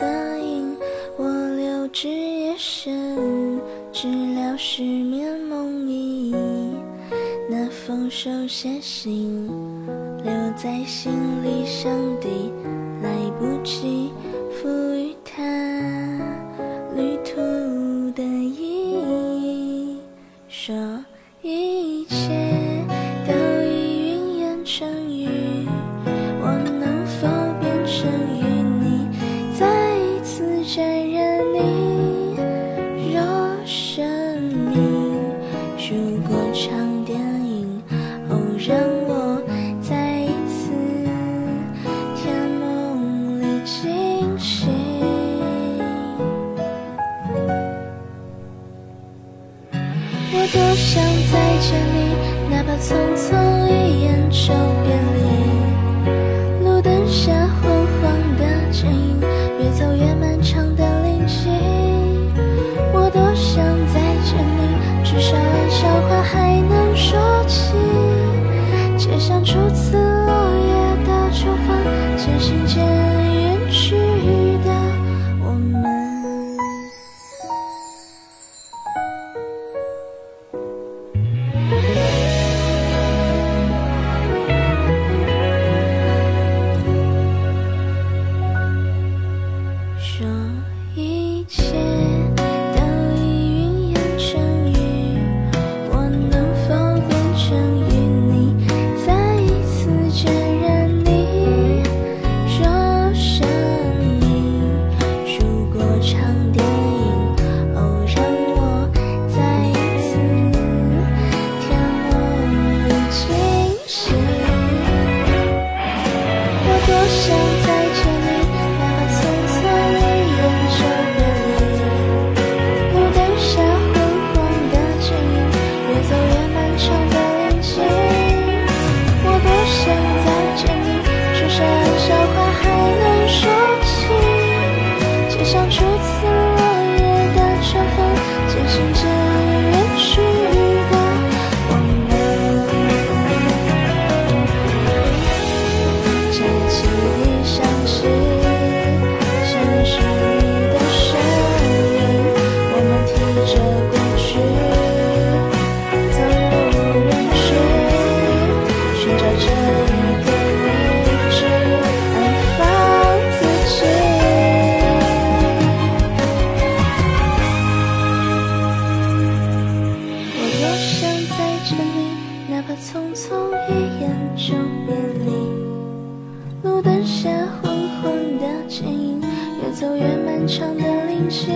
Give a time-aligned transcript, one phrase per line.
[0.00, 0.06] 答
[0.38, 0.74] 应
[1.18, 3.60] 我留至夜深
[3.92, 6.34] 治疗失眠梦呓
[7.50, 9.46] 那封手写信
[10.24, 11.12] 留在行
[11.44, 12.50] 李箱底
[13.02, 14.10] 来不及
[90.20, 90.69] 着。
[176.80, 177.28] 路灯下
[177.60, 179.20] 昏黄的剪影
[179.62, 181.52] 越走越漫长的林径